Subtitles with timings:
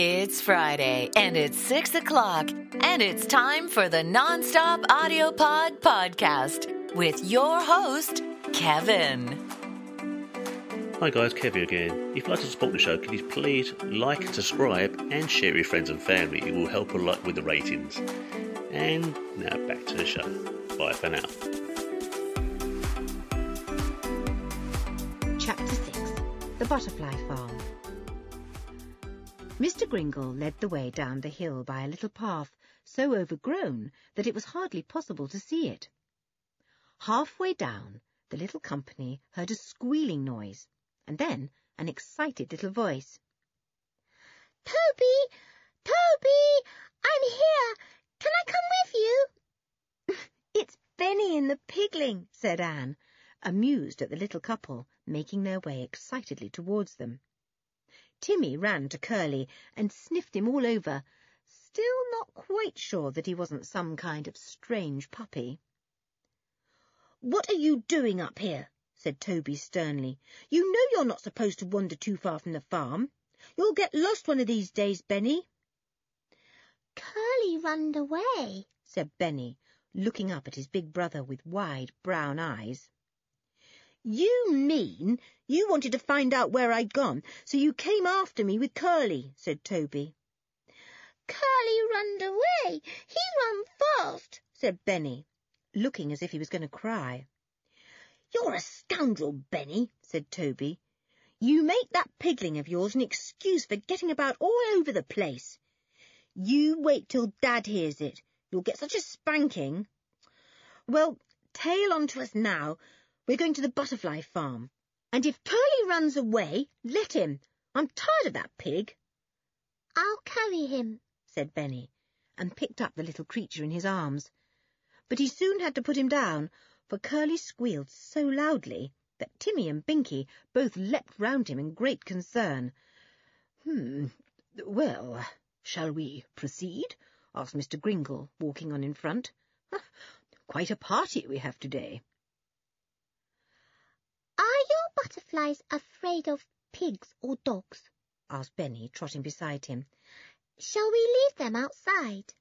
[0.00, 2.50] It's Friday, and it's 6 o'clock,
[2.84, 8.22] and it's time for the Nonstop Audio Pod podcast with your host,
[8.52, 9.36] Kevin.
[11.00, 11.90] Hi guys, Kevin again.
[12.10, 15.50] If you'd like to support the show, can you please like and subscribe and share
[15.50, 16.42] with your friends and family?
[16.46, 18.00] It will help a lot with the ratings.
[18.70, 20.22] And now back to the show.
[20.78, 21.26] Bye for now.
[25.40, 25.98] Chapter 6
[26.60, 27.47] The Butterfly Farm
[29.58, 29.90] Mr.
[29.90, 34.32] Gringle led the way down the hill by a little path so overgrown that it
[34.32, 35.88] was hardly possible to see it.
[37.00, 40.68] Halfway down, the little company heard a squealing noise,
[41.08, 43.18] and then an excited little voice.
[44.64, 45.34] Toby!
[45.82, 46.68] Toby!
[47.04, 47.74] I'm here!
[48.20, 49.26] Can I come with you?
[50.54, 52.96] It's Benny and the pigling, said Anne,
[53.42, 57.18] amused at the little couple making their way excitedly towards them.
[58.20, 61.04] Timmy ran to Curly and sniffed him all over,
[61.46, 65.60] still not quite sure that he wasn't some kind of strange puppy.
[67.20, 68.70] What are you doing up here?
[68.92, 70.18] said Toby sternly.
[70.50, 73.12] You know you're not supposed to wander too far from the farm.
[73.56, 75.48] You'll get lost one of these days, Benny.
[76.96, 79.58] Curly runned away, said Benny,
[79.94, 82.88] looking up at his big brother with wide brown eyes.
[84.10, 88.58] You mean you wanted to find out where I'd gone, so you came after me
[88.58, 90.14] with Curly, said Toby.
[91.26, 92.80] Curly runned away.
[93.06, 95.26] He run fast, said Benny,
[95.74, 97.26] looking as if he was going to cry.
[98.32, 100.80] You're a scoundrel, Benny, said Toby.
[101.38, 105.58] You make that pigling of yours an excuse for getting about all over the place.
[106.34, 108.22] You wait till Dad hears it.
[108.50, 109.86] You'll get such a spanking.
[110.86, 111.18] Well,
[111.52, 112.78] tail on to us now.
[113.28, 114.70] We're going to the butterfly farm.
[115.12, 117.40] And if Curly runs away, let him.
[117.74, 118.96] I'm tired of that pig.
[119.94, 121.90] I'll carry him, said Benny,
[122.38, 124.30] and picked up the little creature in his arms.
[125.10, 126.50] But he soon had to put him down,
[126.88, 132.06] for Curly squealed so loudly that Timmy and Binky both leapt round him in great
[132.06, 132.72] concern.
[133.64, 134.06] Hmm,
[134.64, 135.22] well,
[135.62, 136.96] shall we proceed?
[137.34, 137.78] asked Mr.
[137.78, 139.32] Gringle, walking on in front.
[140.46, 142.00] Quite a party we have today.
[144.38, 147.88] Are your butterflies afraid of pigs or dogs?
[148.28, 149.86] asked Benny, trotting beside him.
[150.58, 152.34] Shall we leave them outside?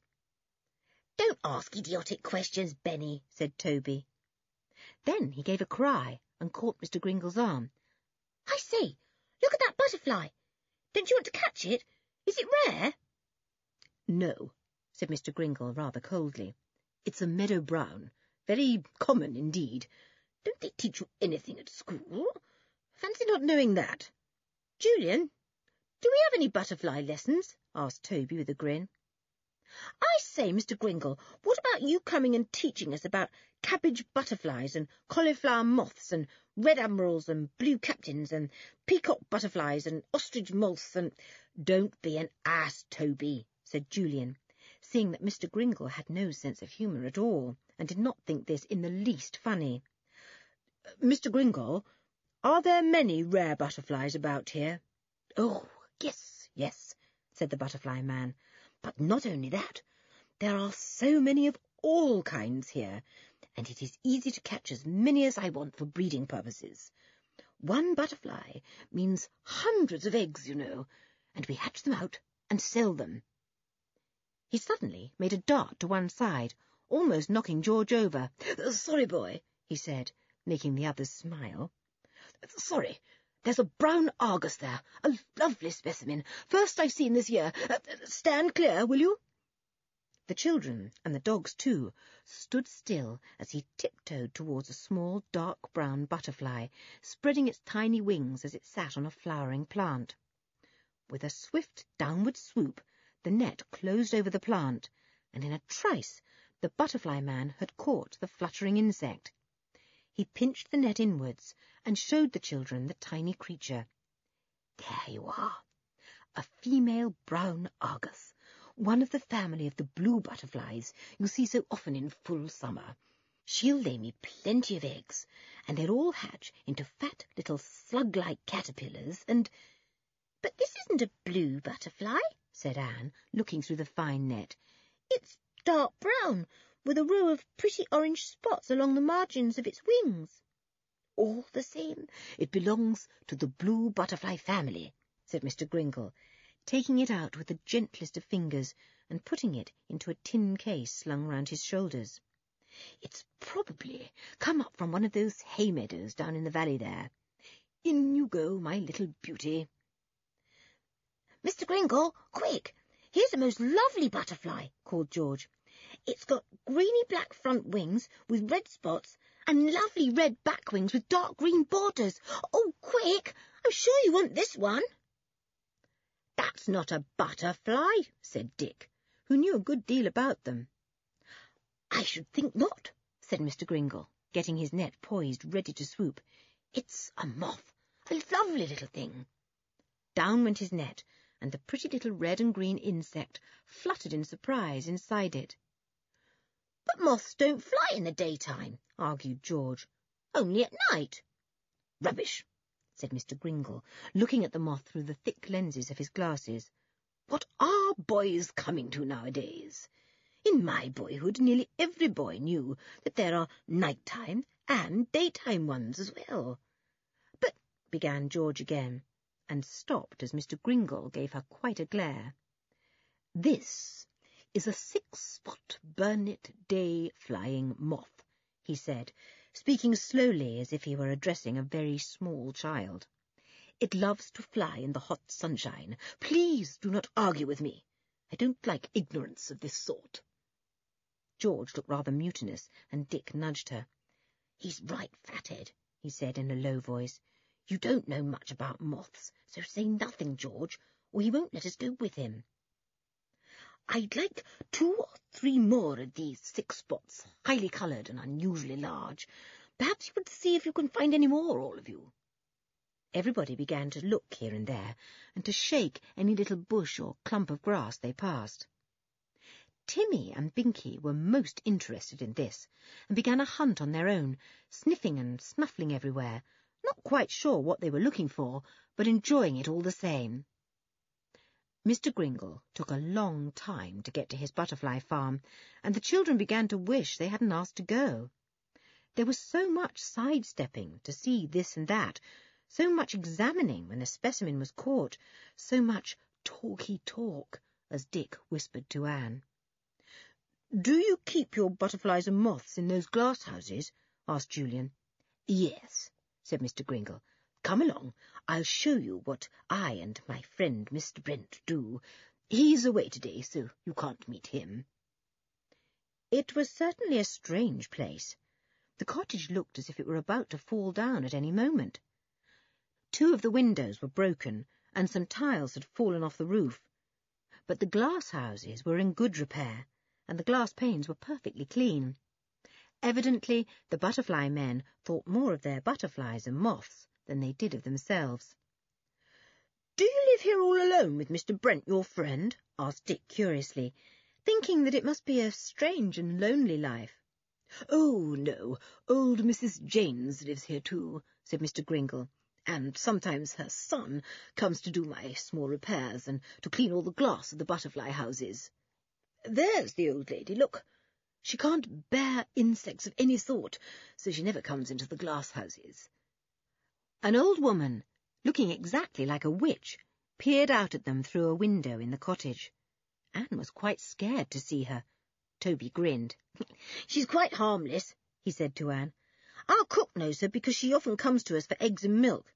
[1.17, 4.05] Don't ask idiotic questions, Benny, said Toby.
[5.05, 6.99] Then he gave a cry and caught Mr.
[6.99, 7.71] Gringle's arm.
[8.49, 8.97] I say,
[9.41, 10.27] look at that butterfly.
[10.91, 11.85] Don't you want to catch it?
[12.25, 12.93] Is it rare?
[14.09, 14.51] No,
[14.91, 15.33] said Mr.
[15.33, 16.57] Gringle rather coldly.
[17.05, 18.11] It's a meadow brown,
[18.45, 19.87] very common indeed.
[20.43, 22.27] Don't they teach you anything at school?
[22.97, 24.09] Fancy not knowing that.
[24.79, 25.29] Julian,
[26.01, 27.55] do we have any butterfly lessons?
[27.75, 28.89] asked Toby with a grin.
[30.01, 30.75] I say, Mr.
[30.75, 33.29] Gringle, what about you coming and teaching us about
[33.61, 36.25] cabbage butterflies and cauliflower moths and
[36.55, 38.49] red admirals and blue captains and
[38.87, 41.11] peacock butterflies and ostrich moths and...
[41.63, 44.39] Don't be an ass, Toby, said Julian,
[44.81, 45.47] seeing that Mr.
[45.51, 48.89] Gringle had no sense of humour at all, and did not think this in the
[48.89, 49.83] least funny.
[50.99, 51.31] Mr.
[51.31, 51.85] Gringle,
[52.47, 54.79] are there many rare butterflies about here?
[55.35, 55.67] Oh,
[56.01, 56.95] yes, yes,
[57.33, 58.35] said the butterfly man.
[58.81, 59.81] But not only that.
[60.39, 63.03] There are so many of all kinds here,
[63.57, 66.89] and it is easy to catch as many as I want for breeding purposes.
[67.59, 68.61] One butterfly
[68.93, 70.87] means hundreds of eggs, you know,
[71.35, 72.17] and we hatch them out
[72.49, 73.23] and sell them.
[74.47, 76.53] He suddenly made a dart to one side,
[76.87, 78.31] almost knocking George over.
[78.71, 80.13] Sorry, boy, he said,
[80.45, 81.73] making the others smile.
[82.57, 82.99] Sorry,
[83.43, 87.51] there's a brown argus there, a lovely specimen, first I've seen this year.
[87.69, 89.19] Uh, stand clear, will you?
[90.27, 91.93] The children, and the dogs too,
[92.25, 96.67] stood still as he tiptoed towards a small dark brown butterfly,
[97.01, 100.15] spreading its tiny wings as it sat on a flowering plant.
[101.09, 102.81] With a swift downward swoop,
[103.23, 104.89] the net closed over the plant,
[105.33, 106.21] and in a trice
[106.61, 109.31] the butterfly man had caught the fluttering insect.
[110.17, 111.53] He pinched the net inwards
[111.85, 113.85] and showed the children the tiny creature.
[114.77, 115.57] There you are,
[116.35, 118.33] a female brown argus,
[118.73, 122.95] one of the family of the blue butterflies you see so often in full summer.
[123.45, 125.27] She'll lay me plenty of eggs,
[125.67, 129.47] and they'll all hatch into fat little slug-like caterpillars, and...
[130.41, 132.17] But this isn't a blue butterfly,
[132.51, 134.55] said Anne, looking through the fine net.
[135.11, 136.47] It's dark brown,
[136.87, 140.41] with a row of pretty orange spots along the margins of its wings.
[141.17, 142.07] All the same,
[142.37, 144.93] it belongs to the blue butterfly family,
[145.25, 145.69] said Mr.
[145.69, 146.13] Gringle.
[146.65, 148.73] taking it out with the gentlest of fingers
[149.09, 152.21] and putting it into a tin case slung round his shoulders.
[153.01, 157.09] It's probably come up from one of those hay meadows down in the valley there.
[157.83, 159.67] In you go, my little beauty.
[161.45, 161.67] Mr.
[161.67, 162.73] Gringle, quick!
[163.11, 165.49] Here's a most lovely butterfly, called George.
[166.05, 169.17] It's got greeny black front wings with red spots
[169.47, 172.19] and lovely red back wings with dark green borders.
[172.53, 173.33] Oh, quick!
[173.65, 174.83] I'm sure you want this one.
[176.35, 178.91] That's not a butterfly, said Dick,
[179.23, 180.67] who knew a good deal about them.
[181.89, 182.91] I should think not,
[183.21, 183.65] said Mr.
[183.65, 186.21] Gringle, getting his net poised ready to swoop.
[186.73, 187.73] It's a moth,
[188.11, 189.25] a lovely little thing.
[190.13, 191.03] Down went his net,
[191.41, 195.55] and the pretty little red and green insect fluttered in surprise inside it.
[196.87, 199.89] But moths don't fly in the daytime, argued George.
[200.33, 201.21] Only at night.
[201.99, 202.45] Rubbish,
[202.95, 203.37] said Mr.
[203.37, 206.71] Gringle, looking at the moth through the thick lenses of his glasses.
[207.27, 209.89] What are boys coming to nowadays?
[210.45, 216.13] In my boyhood, nearly every boy knew that there are night-time and daytime ones as
[216.15, 216.57] well.
[217.41, 217.53] But,
[217.91, 219.03] began George again,
[219.49, 220.57] and stopped as Mr.
[220.63, 222.33] Gringle gave her quite a glare.
[223.35, 224.06] This
[224.57, 228.23] is a six-spot burnet day flying moth,
[228.63, 229.13] he said,
[229.53, 233.05] speaking slowly as if he were addressing a very small child.
[233.79, 235.95] It loves to fly in the hot sunshine.
[236.19, 237.85] Please do not argue with me.
[238.31, 240.21] I don't like ignorance of this sort.
[241.37, 243.85] George looked rather mutinous, and Dick nudged her.
[244.57, 247.19] He's right, Fathead, he said in a low voice.
[247.67, 250.79] You don't know much about moths, so say nothing, George,
[251.11, 252.43] or he won't let us go with him.
[253.89, 254.43] I'd like
[254.73, 259.29] two or three more of these six spots, highly coloured and unusually large.
[259.77, 262.11] Perhaps you could see if you can find any more, all of you.
[263.13, 264.97] Everybody began to look here and there,
[265.35, 268.67] and to shake any little bush or clump of grass they passed.
[269.87, 272.67] Timmy and Binky were most interested in this,
[273.07, 274.37] and began a hunt on their own,
[274.69, 276.43] sniffing and snuffling everywhere,
[276.83, 278.63] not quite sure what they were looking for,
[278.97, 280.43] but enjoying it all the same.
[281.87, 282.13] Mr.
[282.13, 285.41] Gringle took a long time to get to his butterfly farm,
[285.85, 288.29] and the children began to wish they hadn't asked to go.
[289.15, 292.19] There was so much sidestepping to see this and that,
[292.67, 295.17] so much examining when a specimen was caught,
[295.55, 299.41] so much talky talk, as Dick whispered to Anne.
[300.77, 303.93] Do you keep your butterflies and moths in those glass houses?
[304.27, 304.91] asked Julian.
[305.47, 306.09] Yes,
[306.43, 306.85] said Mr.
[306.85, 307.23] Gringle.
[307.67, 308.13] Come along.
[308.47, 311.21] I'll show you what I and my friend Mr.
[311.21, 312.01] Brent do.
[312.49, 314.85] He's away today, so you can't meet him.
[316.31, 318.37] It was certainly a strange place.
[318.99, 321.99] The cottage looked as if it were about to fall down at any moment.
[323.11, 324.65] Two of the windows were broken,
[324.95, 326.81] and some tiles had fallen off the roof.
[327.67, 329.87] But the glass houses were in good repair,
[330.25, 332.15] and the glass panes were perfectly clean.
[333.03, 337.83] Evidently, the butterfly men thought more of their butterflies and moths than they did of
[337.83, 338.55] themselves.
[339.97, 341.59] Do you live here all alone with Mr.
[341.59, 342.55] Brent, your friend?
[342.79, 343.93] asked Dick curiously,
[344.45, 347.19] thinking that it must be a strange and lonely life.
[347.89, 348.77] Oh, no,
[349.09, 349.83] old Mrs.
[349.83, 351.83] Janes lives here too, said Mr.
[351.85, 352.29] Gringle,
[352.65, 354.23] and sometimes her son
[354.55, 358.09] comes to do my small repairs and to clean all the glass of the butterfly
[358.09, 358.69] houses.
[359.43, 360.85] There's the old lady, look.
[361.41, 363.79] She can't bear insects of any sort,
[364.15, 366.09] so she never comes into the glass houses.
[367.23, 368.03] An old woman,
[368.45, 369.97] looking exactly like a witch,
[370.37, 372.71] peered out at them through a window in the cottage.
[373.33, 375.03] Anne was quite scared to see her.
[375.59, 376.35] Toby grinned.
[377.07, 379.13] She's quite harmless, he said to Anne.
[379.67, 382.53] Our cook knows her because she often comes to us for eggs and milk.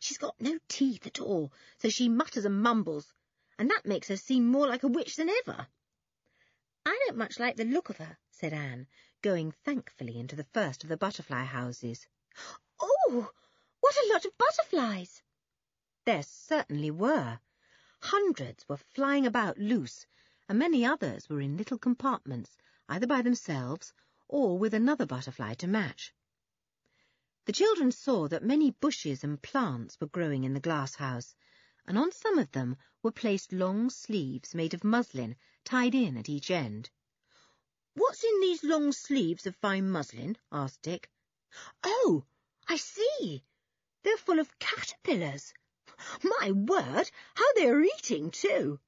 [0.00, 3.14] She's got no teeth at all, so she mutters and mumbles,
[3.56, 5.68] and that makes her seem more like a witch than ever.
[6.84, 8.88] I don't much like the look of her, said Anne,
[9.22, 12.08] going thankfully into the first of the butterfly houses.
[12.80, 13.30] Oh,
[13.82, 15.24] what a lot of butterflies!
[16.04, 17.40] There certainly were.
[18.00, 20.06] Hundreds were flying about loose,
[20.48, 22.56] and many others were in little compartments,
[22.88, 23.92] either by themselves
[24.28, 26.14] or with another butterfly to match.
[27.46, 31.34] The children saw that many bushes and plants were growing in the glass house,
[31.84, 35.34] and on some of them were placed long sleeves made of muslin
[35.64, 36.88] tied in at each end.
[37.94, 40.38] What's in these long sleeves of fine muslin?
[40.52, 41.10] asked Dick.
[41.82, 42.24] Oh,
[42.68, 43.42] I see.
[44.02, 45.54] They're full of caterpillars.
[46.24, 48.80] My word, how they are eating, too.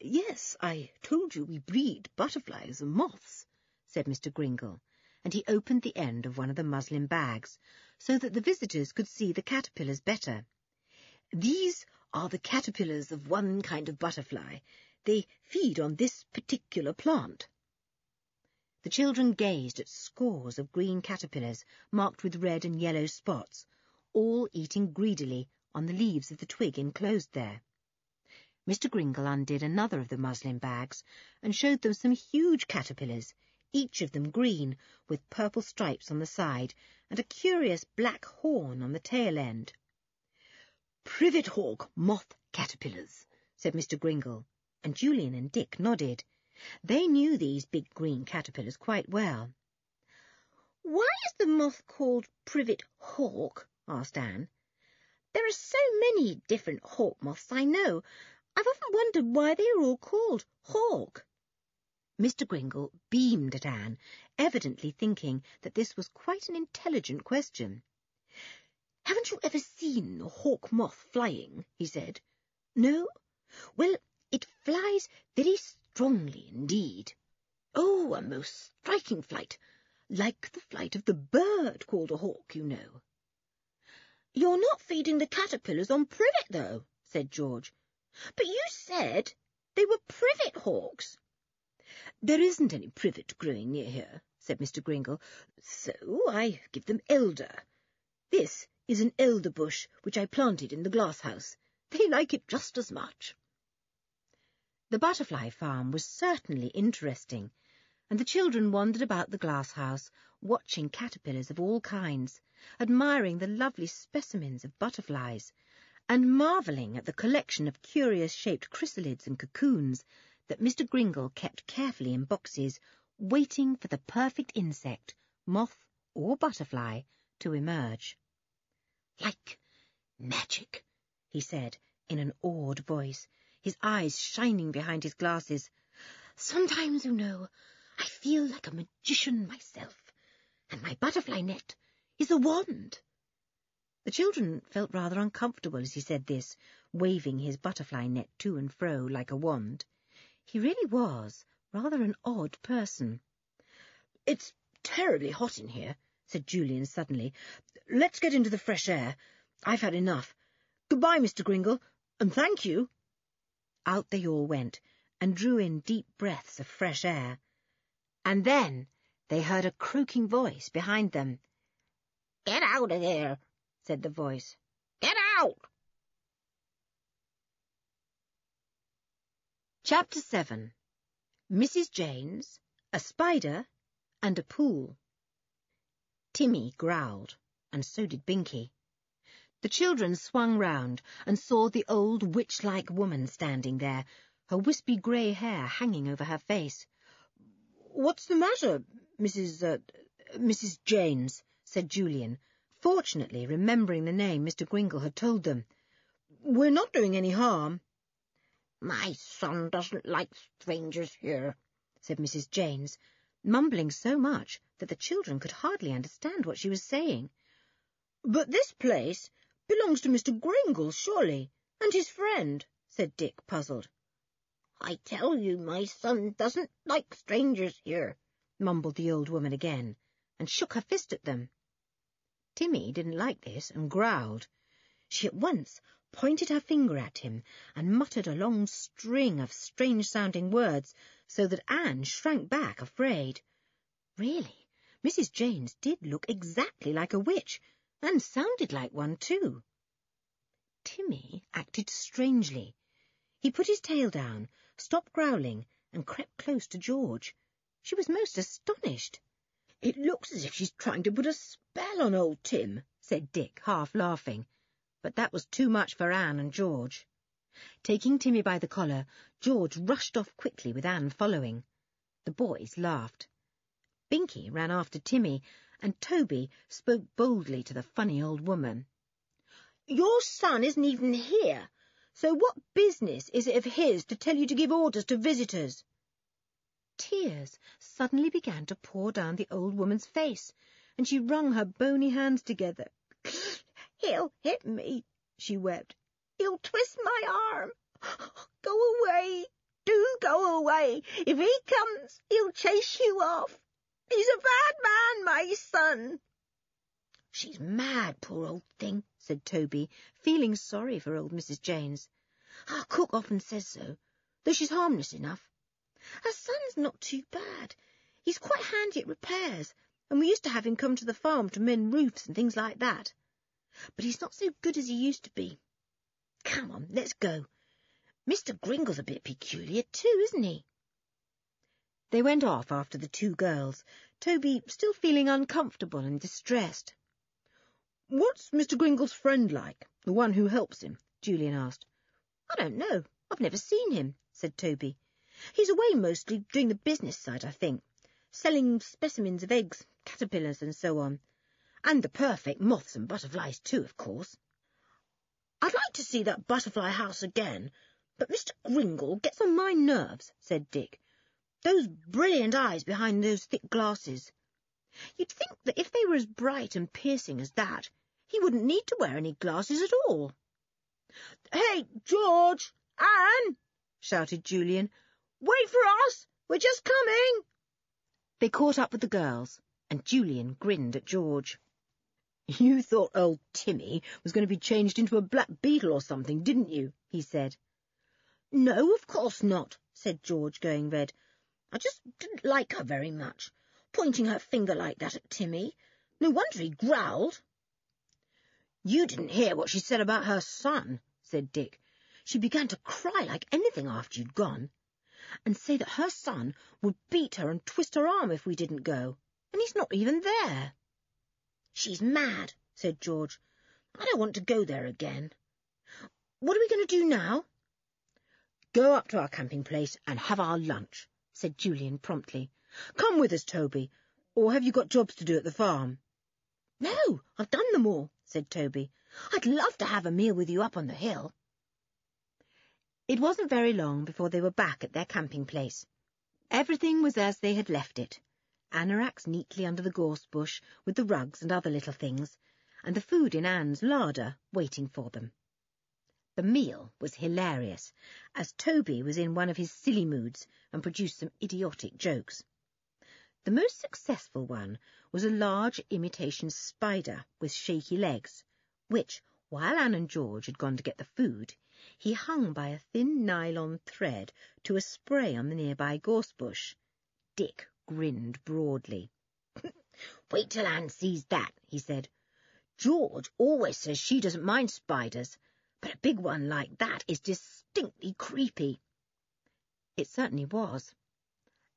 [0.00, 3.46] Yes, I told you we breed butterflies and moths,
[3.86, 4.32] said Mr.
[4.32, 4.80] Gringle,
[5.24, 7.58] and he opened the end of one of the muslin bags,
[7.98, 10.46] so that the visitors could see the caterpillars better.
[11.32, 14.58] These are the caterpillars of one kind of butterfly.
[15.04, 17.48] They feed on this particular plant.
[18.82, 23.66] The children gazed at scores of green caterpillars marked with red and yellow spots,
[24.14, 27.60] all eating greedily on the leaves of the twig enclosed there.
[28.66, 28.88] Mr.
[28.88, 31.04] Gringle undid another of the muslin bags
[31.42, 33.34] and showed them some huge caterpillars,
[33.72, 34.76] each of them green,
[35.08, 36.72] with purple stripes on the side
[37.10, 39.72] and a curious black horn on the tail end.
[41.02, 43.98] Privet hawk moth caterpillars, said Mr.
[43.98, 44.46] Gringle,
[44.82, 46.24] and Julian and Dick nodded.
[46.84, 49.52] They knew these big green caterpillars quite well.
[50.82, 53.68] Why is the moth called privet hawk?
[53.86, 54.48] Asked Anne.
[55.34, 58.02] There are so many different hawk moths I know.
[58.56, 61.26] I've often wondered why they are all called hawk.
[62.18, 62.48] Mr.
[62.48, 63.98] Gringle beamed at Anne,
[64.38, 67.82] evidently thinking that this was quite an intelligent question.
[69.04, 71.66] Haven't you ever seen a hawk moth flying?
[71.76, 72.22] he said.
[72.74, 73.08] No?
[73.76, 73.96] Well,
[74.30, 77.12] it flies very strongly indeed.
[77.74, 79.58] Oh, a most striking flight,
[80.08, 83.02] like the flight of the bird called a hawk, you know.
[84.36, 87.72] You're not feeding the caterpillars on privet, though, said George.
[88.34, 89.32] But you said
[89.76, 91.16] they were privet hawks.
[92.20, 94.82] There isn't any privet growing near here, said Mr.
[94.82, 95.20] Gringle,
[95.62, 95.92] so
[96.28, 97.62] I give them elder.
[98.30, 101.56] This is an elder bush which I planted in the glass house.
[101.90, 103.36] They like it just as much.
[104.90, 107.52] The butterfly farm was certainly interesting,
[108.10, 110.10] and the children wandered about the glass house,
[110.42, 112.40] watching caterpillars of all kinds,
[112.78, 115.52] admiring the lovely specimens of butterflies,
[116.08, 120.04] and marvelling at the collection of curious-shaped chrysalids and cocoons
[120.48, 120.88] that Mr.
[120.88, 122.78] Gringle kept carefully in boxes,
[123.18, 125.14] waiting for the perfect insect,
[125.46, 125.82] moth
[126.12, 127.00] or butterfly,
[127.38, 128.18] to emerge.
[129.18, 129.58] Like
[130.18, 130.84] magic,
[131.30, 133.26] he said in an awed voice,
[133.62, 135.70] his eyes shining behind his glasses.
[136.36, 137.48] Sometimes, you know,
[138.04, 140.12] I feel like a magician myself,
[140.68, 141.74] and my butterfly net
[142.18, 143.00] is a wand.
[144.04, 146.54] The children felt rather uncomfortable as he said this,
[146.92, 149.86] waving his butterfly net to and fro like a wand.
[150.44, 153.20] He really was rather an odd person.
[154.26, 155.96] It's terribly hot in here,
[156.26, 157.32] said Julian suddenly.
[157.88, 159.16] Let's get into the fresh air.
[159.64, 160.36] I've had enough.
[160.90, 161.42] Goodbye, Mr.
[161.42, 161.80] Gringle,
[162.20, 162.90] and thank you.
[163.86, 164.78] Out they all went,
[165.22, 167.38] and drew in deep breaths of fresh air.
[168.24, 168.88] And then
[169.28, 171.40] they heard a croaking voice behind them.
[172.46, 173.38] Get out of there,
[173.82, 174.56] said the voice.
[175.00, 175.58] Get out!
[179.82, 180.72] Chapter 7
[181.52, 181.90] Mrs.
[181.90, 182.58] Janes,
[182.92, 183.66] a Spider,
[184.22, 184.96] and a Pool
[186.32, 187.36] Timmy growled,
[187.72, 188.70] and so did Binky.
[189.60, 194.06] The children swung round and saw the old witch-like woman standing there,
[194.46, 196.86] her wispy grey hair hanging over her face.
[197.96, 198.82] "'What's the matter,
[199.20, 199.62] Mrs.
[199.62, 199.78] Uh,
[200.36, 200.80] Mrs.
[200.84, 202.38] Janes?' said Julian,
[202.80, 204.68] fortunately remembering the name Mr.
[204.68, 205.64] Gringle had told them.
[206.40, 207.80] "'We're not doing any harm.'
[208.80, 211.56] "'My son doesn't like strangers here,'
[212.00, 212.50] said Mrs.
[212.50, 212.98] Janes,
[213.44, 217.30] mumbling so much that the children could hardly understand what she was saying.
[218.24, 219.30] "'But this place
[219.68, 220.36] belongs to Mr.
[220.36, 223.88] Gringle, surely, and his friend,' said Dick, puzzled.
[224.80, 228.16] "'I tell you my son doesn't like strangers here,'
[228.58, 229.94] mumbled the old woman again,
[230.36, 231.48] and shook her fist at them.
[232.56, 234.48] Timmy didn't like this and growled.
[235.08, 237.44] She at once pointed her finger at him
[237.76, 240.92] and muttered a long string of strange-sounding words
[241.28, 243.42] so that Anne shrank back afraid.
[244.18, 244.66] Really,
[245.04, 245.30] Mrs.
[245.30, 247.60] Janes did look exactly like a witch,
[248.02, 249.62] and sounded like one too.
[250.82, 252.74] Timmy acted strangely.
[253.44, 254.48] He put his tail down,
[254.78, 257.36] stopped growling, and crept close to George.
[257.82, 259.20] She was most astonished.
[259.82, 263.60] It looks as if she's trying to put a spell on old Tim, said Dick,
[263.64, 264.46] half laughing.
[265.02, 267.06] But that was too much for Anne and George.
[267.82, 269.04] Taking Timmy by the collar,
[269.42, 271.64] George rushed off quickly with Anne following.
[272.24, 273.28] The boys laughed.
[274.10, 275.42] Binky ran after Timmy,
[275.82, 278.86] and Toby spoke boldly to the funny old woman.
[279.86, 281.68] Your son isn't even here,
[282.16, 285.82] so what business is it of his to tell you to give orders to visitors?
[286.96, 290.52] Tears suddenly began to pour down the old woman's face,
[290.96, 292.86] and she wrung her bony hands together.
[293.96, 295.04] He'll hit me,
[295.36, 295.96] she wept.
[296.38, 297.72] He'll twist my arm.
[298.62, 299.46] Go away.
[299.84, 301.02] Do go away.
[301.26, 303.58] If he comes, he'll chase you off.
[304.08, 306.20] He's a bad man, my son.
[307.36, 309.90] She's mad, poor old thing, said Toby,
[310.22, 311.60] feeling sorry for old Mrs.
[311.60, 312.08] Janes.
[312.68, 313.96] Our cook often says so,
[314.44, 315.48] though she's harmless enough.
[316.22, 317.74] Her son's not too bad.
[318.22, 319.74] He's quite handy at repairs,
[320.08, 322.56] and we used to have him come to the farm to mend roofs and things
[322.56, 323.12] like that.
[323.96, 325.58] But he's not so good as he used to be.
[326.44, 327.46] Come on, let's go.
[328.30, 328.56] Mr.
[328.60, 330.64] Gringle's a bit peculiar too, isn't he?
[332.10, 333.84] They went off after the two girls,
[334.20, 336.94] Toby still feeling uncomfortable and distressed.
[338.08, 338.76] What's Mr.
[338.76, 340.98] Gringle's friend like, the one who helps him?
[341.22, 341.86] Julian asked.
[342.50, 343.02] I don't know.
[343.30, 344.98] I've never seen him, said Toby.
[345.54, 347.82] He's away mostly doing the business side, I think,
[348.30, 351.18] selling specimens of eggs, caterpillars, and so on.
[351.82, 354.36] And the perfect moths and butterflies, too, of course.
[355.62, 357.72] I'd like to see that butterfly house again,
[358.18, 358.50] but Mr.
[358.66, 361.00] Gringle gets on my nerves, said Dick.
[361.62, 364.30] Those brilliant eyes behind those thick glasses.
[365.18, 367.90] You'd think that if they were as bright and piercing as that,
[368.28, 370.30] he wouldn't need to wear any glasses at all.
[371.52, 372.72] Hey, George!
[373.00, 373.56] Anne!
[373.98, 374.88] shouted Julian.
[375.40, 376.28] Wait for us!
[376.46, 377.42] We're just coming!
[378.38, 379.60] They caught up with the girls,
[379.90, 381.58] and Julian grinned at George.
[382.46, 386.44] You thought old Timmy was going to be changed into a black beetle or something,
[386.44, 386.92] didn't you?
[387.08, 387.56] he said.
[388.52, 391.12] No, of course not, said George, going red.
[391.72, 393.50] I just didn't like her very much,
[393.94, 395.74] pointing her finger like that at Timmy.
[396.20, 397.40] No wonder he growled.
[398.82, 401.80] You didn't hear what she said about her son, said Dick.
[402.24, 404.68] She began to cry like anything after you'd gone,
[405.46, 408.82] and say that her son would beat her and twist her arm if we didn't
[408.82, 409.16] go,
[409.52, 410.74] and he's not even there.
[411.72, 413.38] She's mad, said George.
[413.98, 415.32] I don't want to go there again.
[416.40, 417.44] What are we going to do now?
[418.72, 422.50] Go up to our camping place and have our lunch, said Julian promptly.
[422.96, 423.90] Come with us, Toby,
[424.34, 425.98] or have you got jobs to do at the farm?
[426.80, 428.90] No, I've done them all, said Toby.
[429.32, 431.32] I'd love to have a meal with you up on the hill.
[433.06, 435.86] It wasn't very long before they were back at their camping place.
[436.50, 438.18] Everything was as they had left it.
[438.72, 442.36] Anoraks neatly under the gorse bush, with the rugs and other little things,
[442.82, 445.32] and the food in Anne's larder waiting for them.
[446.34, 447.92] The meal was hilarious,
[448.34, 452.42] as Toby was in one of his silly moods and produced some idiotic jokes.
[453.44, 454.78] The most successful one
[455.12, 458.42] was a large imitation spider with shaky legs,
[458.88, 461.54] which, while Anne and George had gone to get the food,
[461.98, 466.74] he hung by a thin nylon thread to a spray on the nearby gorse bush.
[467.36, 469.12] Dick grinned broadly.
[470.30, 472.08] Wait till Anne sees that, he said.
[472.78, 475.36] George always says she doesn't mind spiders,
[475.82, 478.80] but a big one like that is distinctly creepy.
[479.98, 480.94] It certainly was.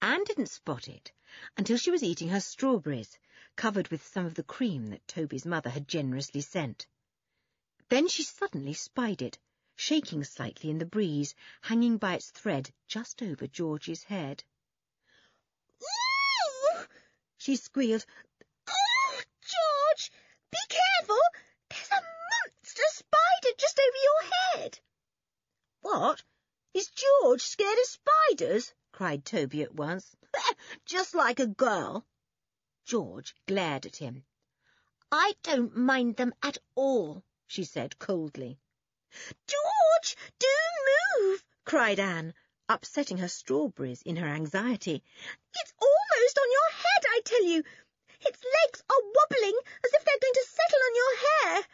[0.02, 1.12] Anne didn't spot it
[1.58, 3.18] until she was eating her strawberries,
[3.56, 6.88] covered with some of the cream that Toby's mother had generously sent.
[7.90, 9.38] Then she suddenly spied it,
[9.76, 14.44] shaking slightly in the breeze, hanging by its thread just over George's head.
[15.82, 16.86] Ooh!
[17.38, 18.06] she squealed.
[18.68, 20.12] Oh, George,
[20.52, 21.22] be careful!
[21.70, 22.04] There's a
[22.52, 24.32] monster spider just over your
[24.64, 24.80] head.
[25.82, 26.24] What?
[26.74, 28.74] Is George scared of spiders?
[28.92, 30.16] cried Toby at once.
[30.86, 32.06] Just like a girl.
[32.84, 34.26] George glared at him.
[35.12, 38.60] I don't mind them at all, she said coldly.
[39.48, 40.48] George, do
[41.20, 42.34] move, cried Anne,
[42.68, 45.02] upsetting her strawberries in her anxiety.
[45.56, 47.64] It's almost on your head, I tell you.
[48.20, 51.66] Its legs are wobbling as if they're going to settle on your hair.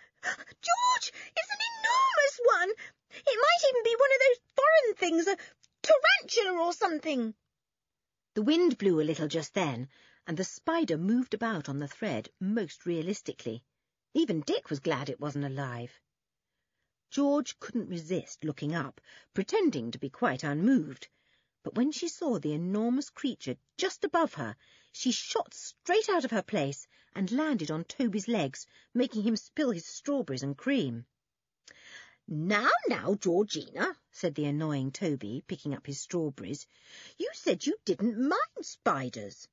[0.61, 2.69] George, it's an enormous one.
[3.11, 5.37] It might even be one of those foreign things, a
[5.81, 7.33] tarantula or something.
[8.35, 9.87] The wind blew a little just then,
[10.25, 13.63] and the spider moved about on the thread most realistically.
[14.15, 16.01] Even Dick was glad it wasn't alive.
[17.11, 18.99] George couldn't resist looking up,
[19.35, 21.09] pretending to be quite unmoved.
[21.61, 24.55] But when she saw the enormous creature just above her,
[24.91, 28.65] she shot straight out of her place and landed on Toby's legs,
[28.95, 31.05] making him spill his strawberries and cream.
[32.25, 36.65] Now, now, Georgina, said the annoying Toby, picking up his strawberries,
[37.17, 39.49] you said you didn't mind spiders.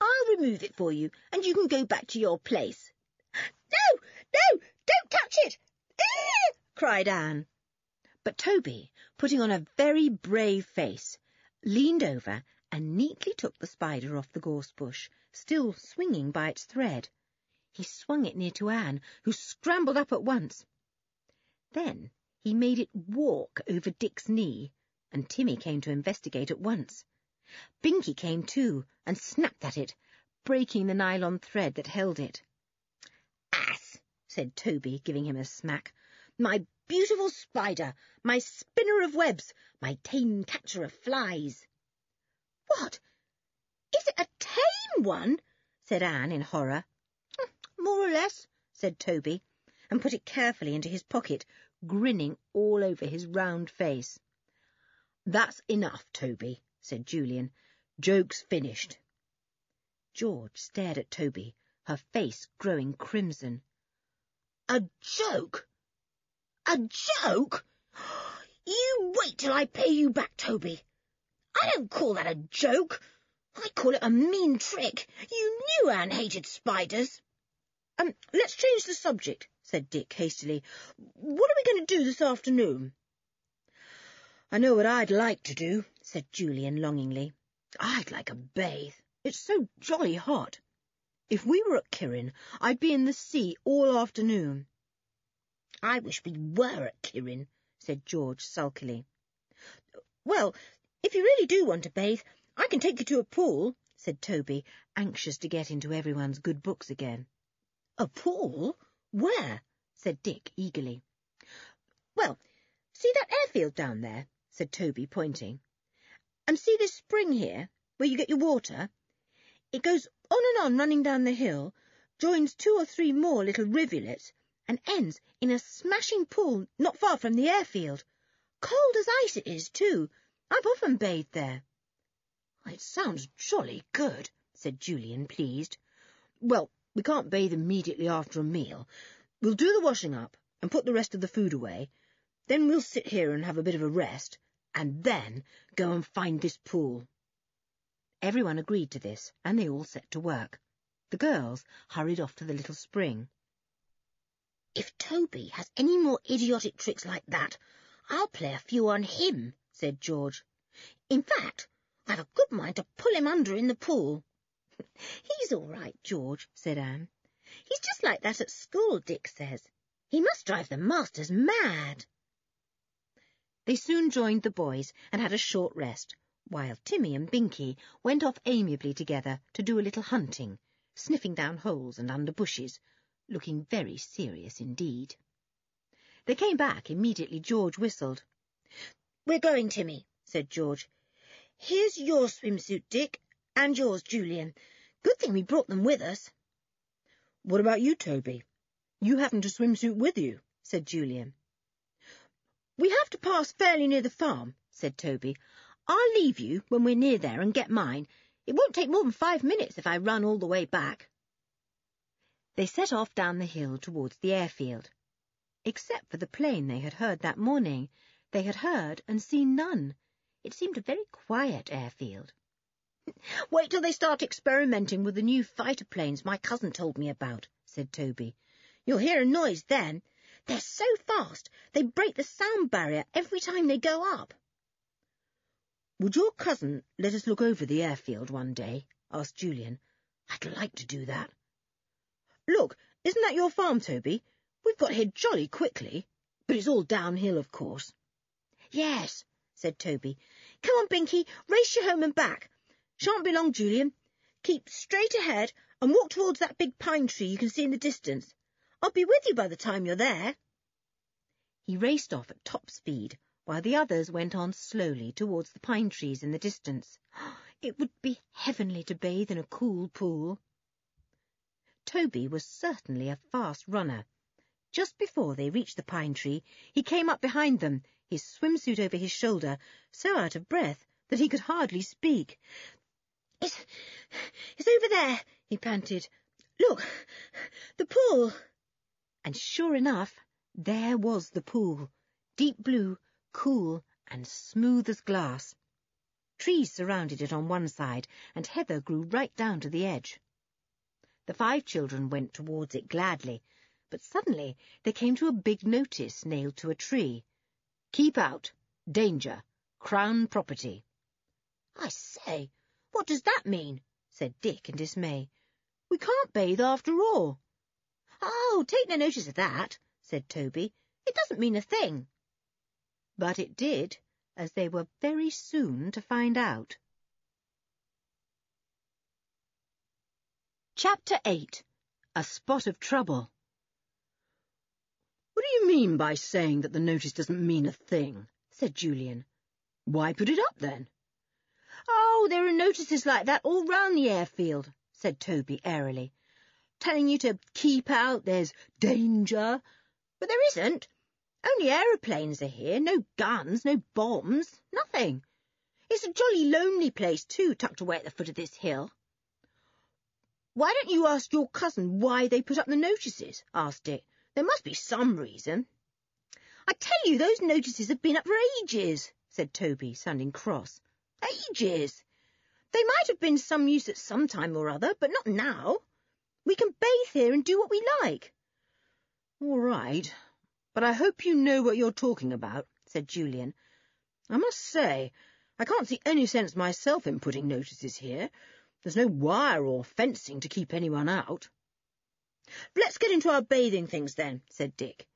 [0.00, 2.92] I'll remove it for you, and you can go back to your place.
[3.34, 4.00] No,
[4.32, 5.58] no, don't touch it!
[6.00, 6.52] Ah!
[6.76, 7.48] cried Anne.
[8.22, 11.18] But Toby, putting on a very brave face,
[11.64, 16.66] leaned over and neatly took the spider off the gorse bush, still swinging by its
[16.66, 17.08] thread.
[17.72, 20.64] He swung it near to Anne, who scrambled up at once.
[21.72, 24.72] Then he made it walk over Dick's knee,
[25.12, 27.04] and Timmy came to investigate at once.
[27.80, 29.94] Binky came too, and snapped at it,
[30.44, 32.42] breaking the nylon thread that held it.
[33.52, 34.00] Ass!
[34.26, 35.94] said Toby, giving him a smack.
[36.38, 41.68] My beautiful spider, my spinner of webs, my tame catcher of flies.
[42.66, 42.98] What?
[43.96, 45.38] Is it a tame one?
[45.84, 46.84] said Anne in horror.
[47.38, 49.44] Hmm, more or less, said Toby,
[49.90, 51.44] and put it carefully into his pocket,
[51.86, 54.18] grinning all over his round face.
[55.26, 57.50] That's enough, Toby, said Julian.
[57.98, 58.98] Joke's finished.
[60.14, 63.62] George stared at Toby, her face growing crimson.
[64.68, 65.68] A joke?
[66.66, 66.78] A
[67.22, 67.64] joke?
[68.66, 70.80] You wait till I pay you back, Toby.
[71.60, 73.02] I don't call that a joke.
[73.56, 75.08] I call it a mean trick.
[75.30, 77.20] You knew Anne hated spiders.
[77.98, 80.64] Um, let's change the subject, said Dick hastily.
[81.14, 82.92] What are we going to do this afternoon?
[84.50, 87.32] I know what I'd like to do, said Julian longingly.
[87.78, 88.94] I'd like a bathe.
[89.22, 90.58] It's so jolly hot.
[91.28, 94.66] If we were at Kirrin, I'd be in the sea all afternoon.
[95.80, 97.46] I wish we were at Kirrin,
[97.78, 99.06] said George sulkily.
[100.24, 100.52] Well,
[101.04, 102.22] if you really do want to bathe,
[102.56, 104.64] I can take you to a pool, said Toby,
[104.96, 107.26] anxious to get into everyone's good books again.
[107.98, 108.76] A pool?
[109.12, 109.62] Where?
[109.94, 111.02] said Dick eagerly.
[112.14, 112.38] Well,
[112.92, 114.28] see that airfield down there?
[114.50, 115.60] said Toby, pointing.
[116.46, 118.88] And see this spring here, where you get your water?
[119.72, 121.74] It goes on and on running down the hill,
[122.18, 124.32] joins two or three more little rivulets,
[124.68, 128.04] and ends in a smashing pool not far from the airfield.
[128.60, 130.08] Cold as ice it is, too.
[130.50, 131.62] I've often bathed there.
[132.66, 135.78] It sounds jolly good, said Julian, pleased.
[136.40, 138.88] Well, we can't bathe immediately after a meal.
[139.40, 141.88] We'll do the washing up and put the rest of the food away.
[142.46, 144.38] Then we'll sit here and have a bit of a rest,
[144.74, 145.44] and then
[145.76, 147.06] go and find this pool.
[148.22, 150.60] Everyone agreed to this, and they all set to work.
[151.10, 153.28] The girls hurried off to the little spring.
[154.74, 157.56] If Toby has any more idiotic tricks like that,
[158.08, 160.44] I'll play a few on him, said George.
[161.08, 161.68] In fact,
[162.06, 164.24] I've a good mind to pull him under in the pool.
[165.22, 167.08] He's all right, George, said Anne.
[167.64, 169.68] He's just like that at school, Dick says.
[170.08, 172.06] He must drive the masters mad.
[173.64, 176.16] They soon joined the boys and had a short rest,
[176.48, 180.58] while Timmy and Binky went off amiably together to do a little hunting,
[180.94, 182.80] sniffing down holes and under bushes,
[183.28, 185.14] looking very serious indeed.
[186.24, 188.22] They came back immediately George whistled.
[189.26, 190.88] We're going, Timmy, said George.
[191.56, 193.20] Here's your swimsuit, Dick,
[193.62, 194.54] and yours, Julian.
[195.02, 196.30] Good thing we brought them with us.
[197.42, 198.42] What about you, Toby?
[199.02, 201.34] You haven't a swimsuit with you, said Julian.
[202.78, 205.36] We have to pass fairly near the farm, said Toby.
[205.86, 208.08] I'll leave you when we're near there and get mine.
[208.46, 211.10] It won't take more than five minutes if I run all the way back.
[212.56, 214.88] They set off down the hill towards the airfield.
[215.66, 217.90] Except for the plane they had heard that morning,
[218.30, 219.96] they had heard and seen none.
[220.44, 222.32] It seemed a very quiet airfield.
[223.50, 227.48] Wait till they start experimenting with the new fighter planes my cousin told me about,
[227.64, 228.34] said Toby.
[228.84, 230.02] You'll hear a noise then.
[230.46, 234.34] They're so fast, they break the sound barrier every time they go up.
[235.98, 238.86] Would your cousin let us look over the airfield one day?
[239.12, 239.78] asked Julian.
[240.30, 241.30] I'd like to do that.
[242.48, 244.22] Look, isn't that your farm, Toby?
[244.64, 246.06] We've got here jolly quickly,
[246.46, 247.92] but it's all downhill, of course.
[248.70, 250.16] Yes, said Toby.
[250.62, 252.50] Come on, Binky, race you home and back.
[253.02, 253.94] Shan't be long, Julian.
[254.42, 257.78] Keep straight ahead and walk towards that big pine tree you can see in the
[257.78, 258.34] distance.
[258.82, 260.36] I'll be with you by the time you're there.
[261.66, 265.88] He raced off at top speed, while the others went on slowly towards the pine
[265.88, 266.98] trees in the distance.
[267.62, 270.38] It would be heavenly to bathe in a cool pool.
[271.86, 274.04] Toby was certainly a fast runner.
[274.72, 276.42] Just before they reached the pine tree,
[276.74, 279.56] he came up behind them, his swimsuit over his shoulder,
[279.90, 282.38] so out of breath that he could hardly speak.
[283.40, 283.64] It's,
[284.58, 286.08] it's over there, he panted.
[286.58, 286.86] Look,
[287.78, 288.32] the pool.
[289.24, 290.14] And sure enough,
[290.54, 291.90] there was the pool,
[292.36, 292.98] deep blue,
[293.32, 295.54] cool and smooth as glass.
[296.38, 300.20] Trees surrounded it on one side, and heather grew right down to the edge.
[301.26, 303.42] The five children went towards it gladly,
[303.88, 307.24] but suddenly they came to a big notice nailed to a tree.
[307.92, 308.52] Keep out.
[308.90, 309.44] Danger.
[309.78, 310.84] Crown property.
[311.76, 312.50] I say,
[312.92, 313.80] what does that mean?
[314.10, 315.30] said Dick in dismay.
[315.88, 317.38] We can't bathe after all.
[318.22, 320.72] Oh, take no notice of that, said Toby.
[321.06, 322.06] It doesn't mean a thing.
[323.16, 323.98] But it did,
[324.36, 326.76] as they were very soon to find out.
[330.76, 331.62] Chapter 8
[332.16, 333.30] A Spot of Trouble
[335.34, 338.28] What do you mean by saying that the notice doesn't mean a thing?
[338.50, 339.24] said Julian.
[339.84, 340.88] Why put it up then?
[341.88, 346.12] Oh, there are notices like that all round the airfield, said Toby airily.
[346.78, 349.62] Telling you to keep out, there's danger.
[350.18, 350.88] But there isn't.
[351.46, 355.24] Only aeroplanes are here, no guns, no bombs, nothing.
[355.88, 358.90] It's a jolly lonely place, too, tucked away at the foot of this hill.
[360.52, 363.42] Why don't you ask your cousin why they put up the notices?
[363.54, 364.04] asked Dick.
[364.34, 365.66] There must be some reason.
[366.68, 370.80] I tell you, those notices have been up for ages, said Toby, sounding cross.
[371.24, 372.02] Ages.
[372.72, 375.78] They might have been some use at some time or other, but not now.
[376.44, 378.32] We can bathe here and do what we like.
[379.40, 380.12] All right,
[380.74, 383.54] but I hope you know what you're talking about, said Julian.
[384.28, 385.12] I must say,
[385.58, 388.30] I can't see any sense myself in putting notices here.
[388.82, 391.48] There's no wire or fencing to keep anyone out.
[392.74, 395.06] Let's get into our bathing things then, said Dick.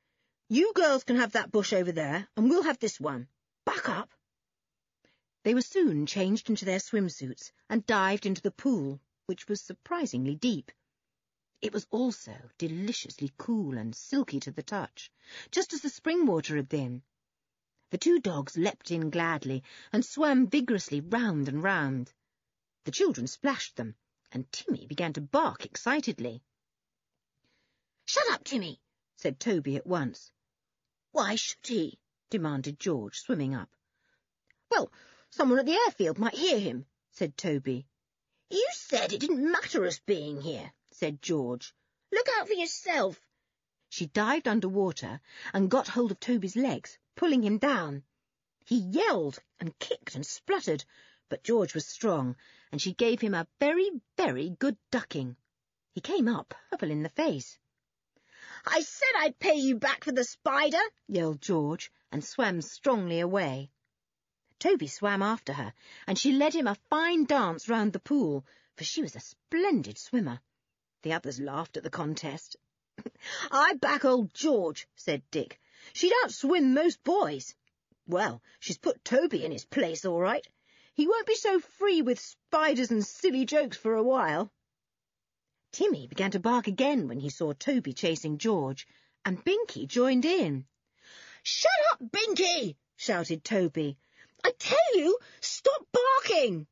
[0.49, 3.29] You girls can have that bush over there, and we'll have this one.
[3.67, 4.14] Back up.
[5.45, 10.35] They were soon changed into their swimsuits and dived into the pool, which was surprisingly
[10.35, 10.73] deep.
[11.61, 15.13] It was also deliciously cool and silky to the touch,
[15.51, 17.03] just as the spring water had been.
[17.91, 22.15] The two dogs leapt in gladly and swam vigorously round and round.
[22.85, 23.97] The children splashed them,
[24.33, 26.43] and Timmy began to bark excitedly.
[28.07, 28.81] Shut up, Timmy,
[29.17, 30.33] said Toby at once.
[31.13, 31.99] Why should he?
[32.31, 33.69] demanded George, swimming up.
[34.71, 34.91] Well,
[35.35, 37.85] someone at the airfield might hear him, said Toby.
[38.51, 41.75] You said it didn't matter us being here, said George.
[42.13, 43.21] Look out for yourself.
[43.89, 45.21] She dived under water
[45.53, 48.05] and got hold of Toby's legs, pulling him down.
[48.65, 50.85] He yelled and kicked and spluttered,
[51.29, 52.37] but George was strong,
[52.71, 55.37] and she gave him a very, very good ducking.
[55.91, 57.59] He came up purple in the face.
[58.65, 63.73] I said I'd pay you back for the spider, yelled George, and swam strongly away.
[64.61, 65.75] Toby swam after her,
[66.07, 69.99] and she led him a fine dance round the pool, for she was a splendid
[69.99, 70.41] swimmer.
[71.03, 72.57] The others laughed at the contest.
[73.51, 75.61] I back old George, said Dick.
[75.93, 77.55] She'd outswim most boys.
[78.07, 80.47] Well, she's put Toby in his place, all right.
[80.95, 84.53] He won't be so free with spiders and silly jokes for a while.
[85.73, 88.87] Timmy began to bark again when he saw Toby chasing George,
[89.25, 90.67] and Binky joined in.
[91.43, 92.77] Shut up, Binky!
[92.97, 93.99] shouted Toby.
[94.47, 96.67] I tell you, stop barking!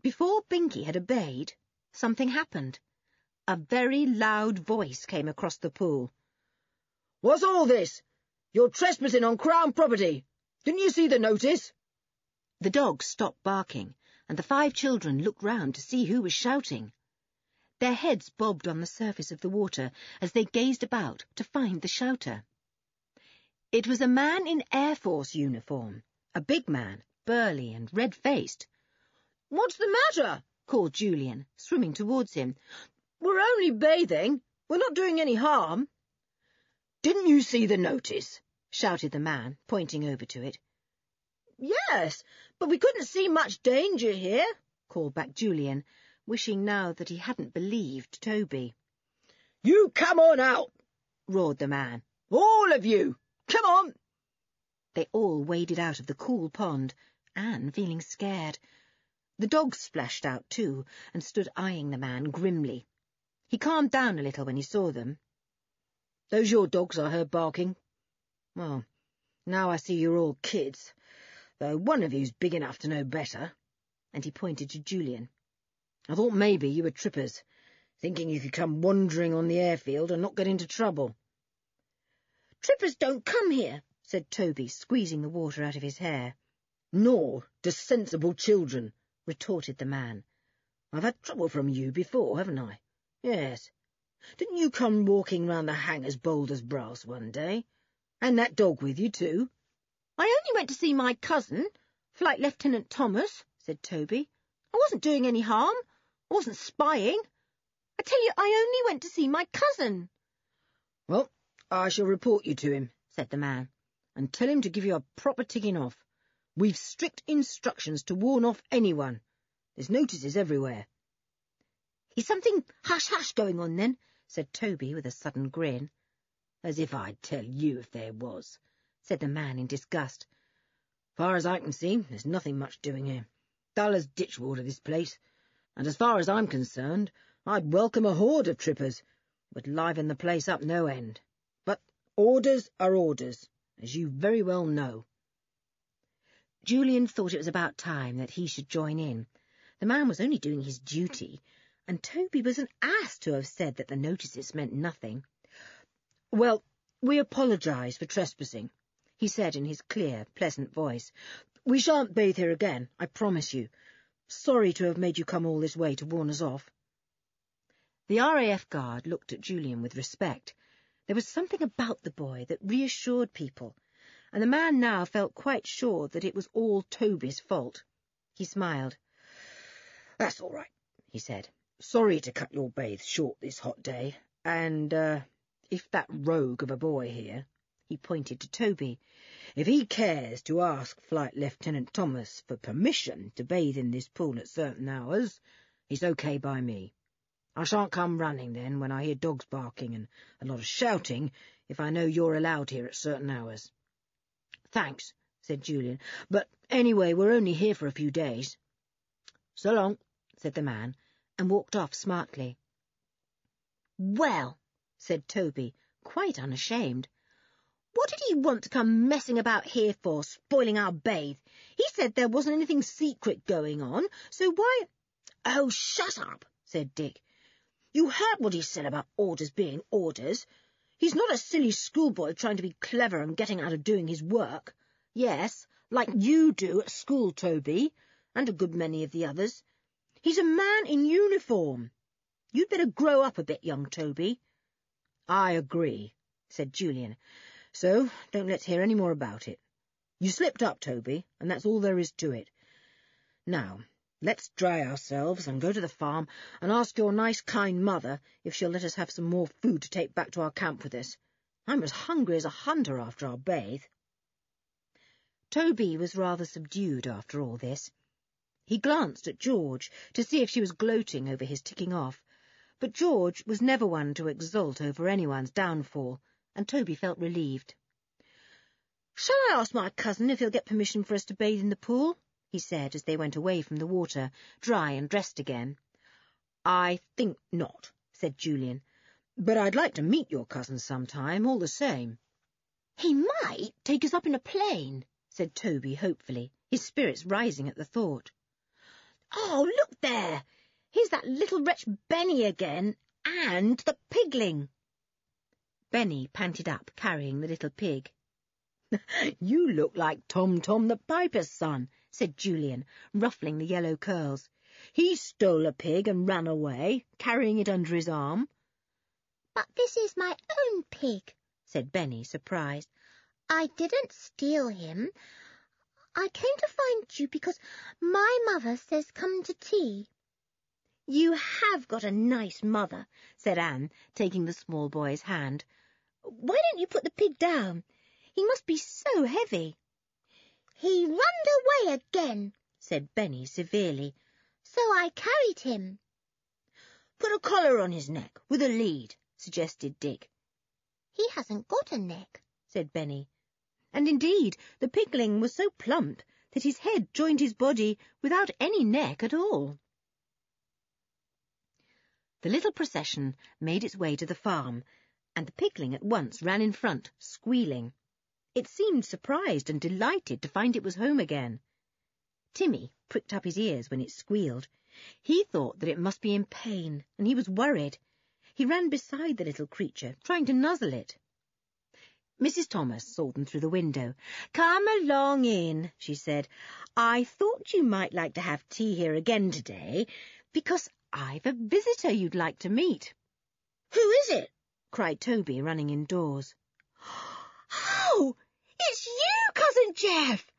[0.00, 1.52] Before Binky had obeyed,
[1.92, 2.80] something happened.
[3.46, 6.14] A very loud voice came across the pool.
[7.20, 8.00] What's all this?
[8.54, 10.24] You're trespassing on Crown property.
[10.64, 11.74] Didn't you see the notice?
[12.62, 13.94] The dogs stopped barking,
[14.26, 16.90] and the five children looked round to see who was shouting.
[17.80, 21.82] Their heads bobbed on the surface of the water as they gazed about to find
[21.82, 22.44] the shouter.
[23.72, 26.02] It was a man in Air Force uniform,
[26.34, 28.66] a big man, burly and red-faced.
[29.48, 30.44] What's the matter?
[30.66, 32.54] called Julian, swimming towards him.
[33.18, 34.40] We're only bathing.
[34.68, 35.88] We're not doing any harm.
[37.02, 38.40] Didn't you see the notice?
[38.70, 40.58] shouted the man, pointing over to it.
[41.58, 42.22] Yes,
[42.60, 44.46] but we couldn't see much danger here,
[44.88, 45.82] called back Julian,
[46.26, 48.76] wishing now that he hadn't believed Toby.
[49.64, 50.70] You come on out,
[51.26, 52.04] roared the man.
[52.30, 53.16] All of you,
[53.48, 53.94] come on.
[55.00, 56.92] They all waded out of the cool pond,
[57.34, 58.58] Anne feeling scared.
[59.38, 60.84] The dogs splashed out too,
[61.14, 62.86] and stood eyeing the man grimly.
[63.48, 65.18] He calmed down a little when he saw them.
[66.28, 67.76] Those your dogs I heard barking?
[68.54, 68.84] Well,
[69.46, 70.92] now I see you're all kids,
[71.60, 73.54] though one of you's big enough to know better.
[74.12, 75.30] And he pointed to Julian.
[76.10, 77.42] I thought maybe you were trippers,
[78.02, 81.16] thinking you could come wandering on the airfield and not get into trouble.
[82.60, 86.34] Trippers don't come here, said Toby, squeezing the water out of his hair.
[86.92, 88.92] Nor do sensible children,
[89.24, 90.24] retorted the man.
[90.92, 92.80] I've had trouble from you before, haven't I?
[93.22, 93.70] Yes.
[94.36, 97.64] Didn't you come walking round the hangars bold as brass one day?
[98.20, 99.48] And that dog with you, too?
[100.18, 101.68] I only went to see my cousin,
[102.14, 104.28] Flight Lieutenant Thomas, said Toby.
[104.74, 105.76] I wasn't doing any harm.
[106.32, 107.22] I wasn't spying.
[107.96, 110.08] I tell you, I only went to see my cousin.
[111.06, 111.30] Well,
[111.70, 113.68] I shall report you to him, said the man,
[114.20, 115.96] and tell him to give you a proper ticking off.
[116.54, 119.22] We've strict instructions to warn off anyone.
[119.74, 120.86] There's notices everywhere.
[122.16, 123.96] Is something hush-hush going on, then?
[124.26, 125.88] said Toby with a sudden grin.
[126.62, 128.58] As if I'd tell you if there was,
[129.00, 130.26] said the man in disgust.
[131.16, 133.26] Far as I can see, there's nothing much doing here.
[133.74, 135.18] Dull as ditch water, this place.
[135.78, 137.10] And as far as I'm concerned,
[137.46, 139.02] I'd welcome a horde of trippers.
[139.54, 141.22] Would liven the place up no end.
[141.64, 141.80] But
[142.16, 143.48] Orders are orders,
[143.82, 145.04] as you very well know.
[146.64, 149.26] Julian thought it was about time that he should join in.
[149.78, 151.42] The man was only doing his duty,
[151.88, 155.24] and Toby was an ass to have said that the notices meant nothing.
[156.30, 156.62] Well,
[157.00, 158.70] we apologise for trespassing,
[159.16, 161.10] he said in his clear, pleasant voice.
[161.64, 163.68] We shan't bathe here again, I promise you.
[164.28, 166.70] Sorry to have made you come all this way to warn us off.
[168.08, 170.54] The RAF guard looked at Julian with respect.
[171.10, 173.74] There was something about the boy that reassured people,
[174.32, 177.82] and the man now felt quite sure that it was all Toby's fault.
[178.36, 178.96] He smiled.
[180.18, 180.70] That's all right,
[181.10, 181.48] he said.
[181.80, 185.22] Sorry to cut your bathe short this hot day, and, uh,
[185.68, 187.44] if that rogue of a boy here,
[187.88, 189.00] he pointed to Toby,
[189.56, 194.38] if he cares to ask Flight Lieutenant Thomas for permission to bathe in this pool
[194.38, 195.40] at certain hours,
[195.88, 196.94] it's okay by me.
[197.56, 200.08] I shan't come running then when I hear dogs barking and
[200.40, 201.32] a lot of shouting
[201.68, 203.70] if I know you're allowed here at certain hours.
[204.70, 205.98] Thanks, said Julian,
[206.30, 208.56] but anyway, we're only here for a few days.
[209.56, 209.98] So long,
[210.38, 210.96] said the man,
[211.38, 212.56] and walked off smartly.
[213.98, 214.56] Well,
[214.96, 217.08] said Toby, quite unashamed.
[217.94, 221.36] What did he want to come messing about here for, spoiling our bathe?
[221.76, 224.84] He said there wasn't anything secret going on, so why—
[225.44, 227.20] Oh, shut up, said Dick.
[227.92, 230.46] You heard what he said about orders being orders.
[230.98, 234.22] He's not a silly schoolboy trying to be clever and getting out of doing his
[234.22, 234.76] work.
[235.12, 237.92] Yes, like you do at school, Toby,
[238.34, 239.64] and a good many of the others.
[240.22, 241.90] He's a man in uniform.
[242.52, 244.38] You'd better grow up a bit, young Toby.
[245.28, 246.14] I agree,
[246.48, 247.16] said Julian.
[247.72, 249.58] So don't let's hear any more about it.
[250.20, 252.50] You slipped up, Toby, and that's all there is to it.
[253.46, 253.80] Now,
[254.22, 256.28] let's dry ourselves and go to the farm
[256.60, 259.88] and ask your nice, kind mother if she'll let us have some more food to
[259.88, 261.16] take back to our camp with us.
[261.66, 263.82] I'm as hungry as a hunter after our bathe.
[265.50, 267.90] Toby was rather subdued after all this.
[268.66, 272.22] He glanced at George to see if she was gloating over his ticking off,
[272.78, 276.20] but George was never one to exult over anyone's downfall,
[276.54, 277.74] and Toby felt relieved.
[279.14, 281.76] Shall I ask my cousin if he'll get permission for us to bathe in the
[281.76, 282.18] pool?
[282.50, 285.78] He said as they went away from the water, dry and dressed again.
[286.64, 288.82] I think not, said Julian,
[289.38, 292.18] but I'd like to meet your cousin sometime, all the same.
[292.98, 297.76] He might take us up in a plane, said Toby hopefully, his spirits rising at
[297.76, 298.32] the thought.
[299.32, 300.42] Oh, look there!
[300.90, 304.68] Here's that little wretch Benny again, and the pigling.
[305.92, 308.10] Benny panted up, carrying the little pig.
[309.38, 314.48] you look like Tom Tom the piper's son, said Julian, ruffling the yellow curls.
[314.92, 318.48] He stole a pig and ran away, carrying it under his arm.
[319.54, 322.88] But this is my own pig, said Benny, surprised.
[323.48, 325.10] I didn't steal him.
[326.16, 327.58] I came to find you because
[328.00, 330.08] my mother says come to tea.
[331.06, 335.64] You have got a nice mother, said Anne, taking the small boy's hand.
[336.22, 337.82] Why don't you put the pig down?
[338.32, 339.76] He must be so heavy.
[340.80, 341.20] He runned
[341.84, 344.14] away again, said Benny severely,
[344.62, 345.98] so I carried him.
[347.18, 350.30] Put a collar on his neck, with a lead, suggested Dick.
[351.12, 353.28] He hasn't got a neck, said Benny.
[353.92, 358.82] And indeed, the pigling was so plump that his head joined his body without any
[358.82, 359.78] neck at all.
[362.40, 364.84] The little procession made its way to the farm,
[365.36, 367.92] and the pigling at once ran in front, squealing.
[368.52, 371.60] It seemed surprised and delighted to find it was home again.
[372.52, 374.66] Timmy pricked up his ears when it squealed.
[375.22, 377.98] He thought that it must be in pain, and he was worried.
[378.56, 381.16] He ran beside the little creature, trying to nuzzle it.
[382.42, 382.68] Mrs.
[382.68, 384.14] Thomas saw them through the window.
[384.52, 386.48] Come along in, she said.
[386.96, 390.08] I thought you might like to have tea here again today,
[390.52, 393.14] because I've a visitor you'd like to meet.
[393.94, 394.50] Who is it?
[394.90, 396.56] cried Toby, running indoors.
[398.88, 400.49] It's you, Cousin Jeff!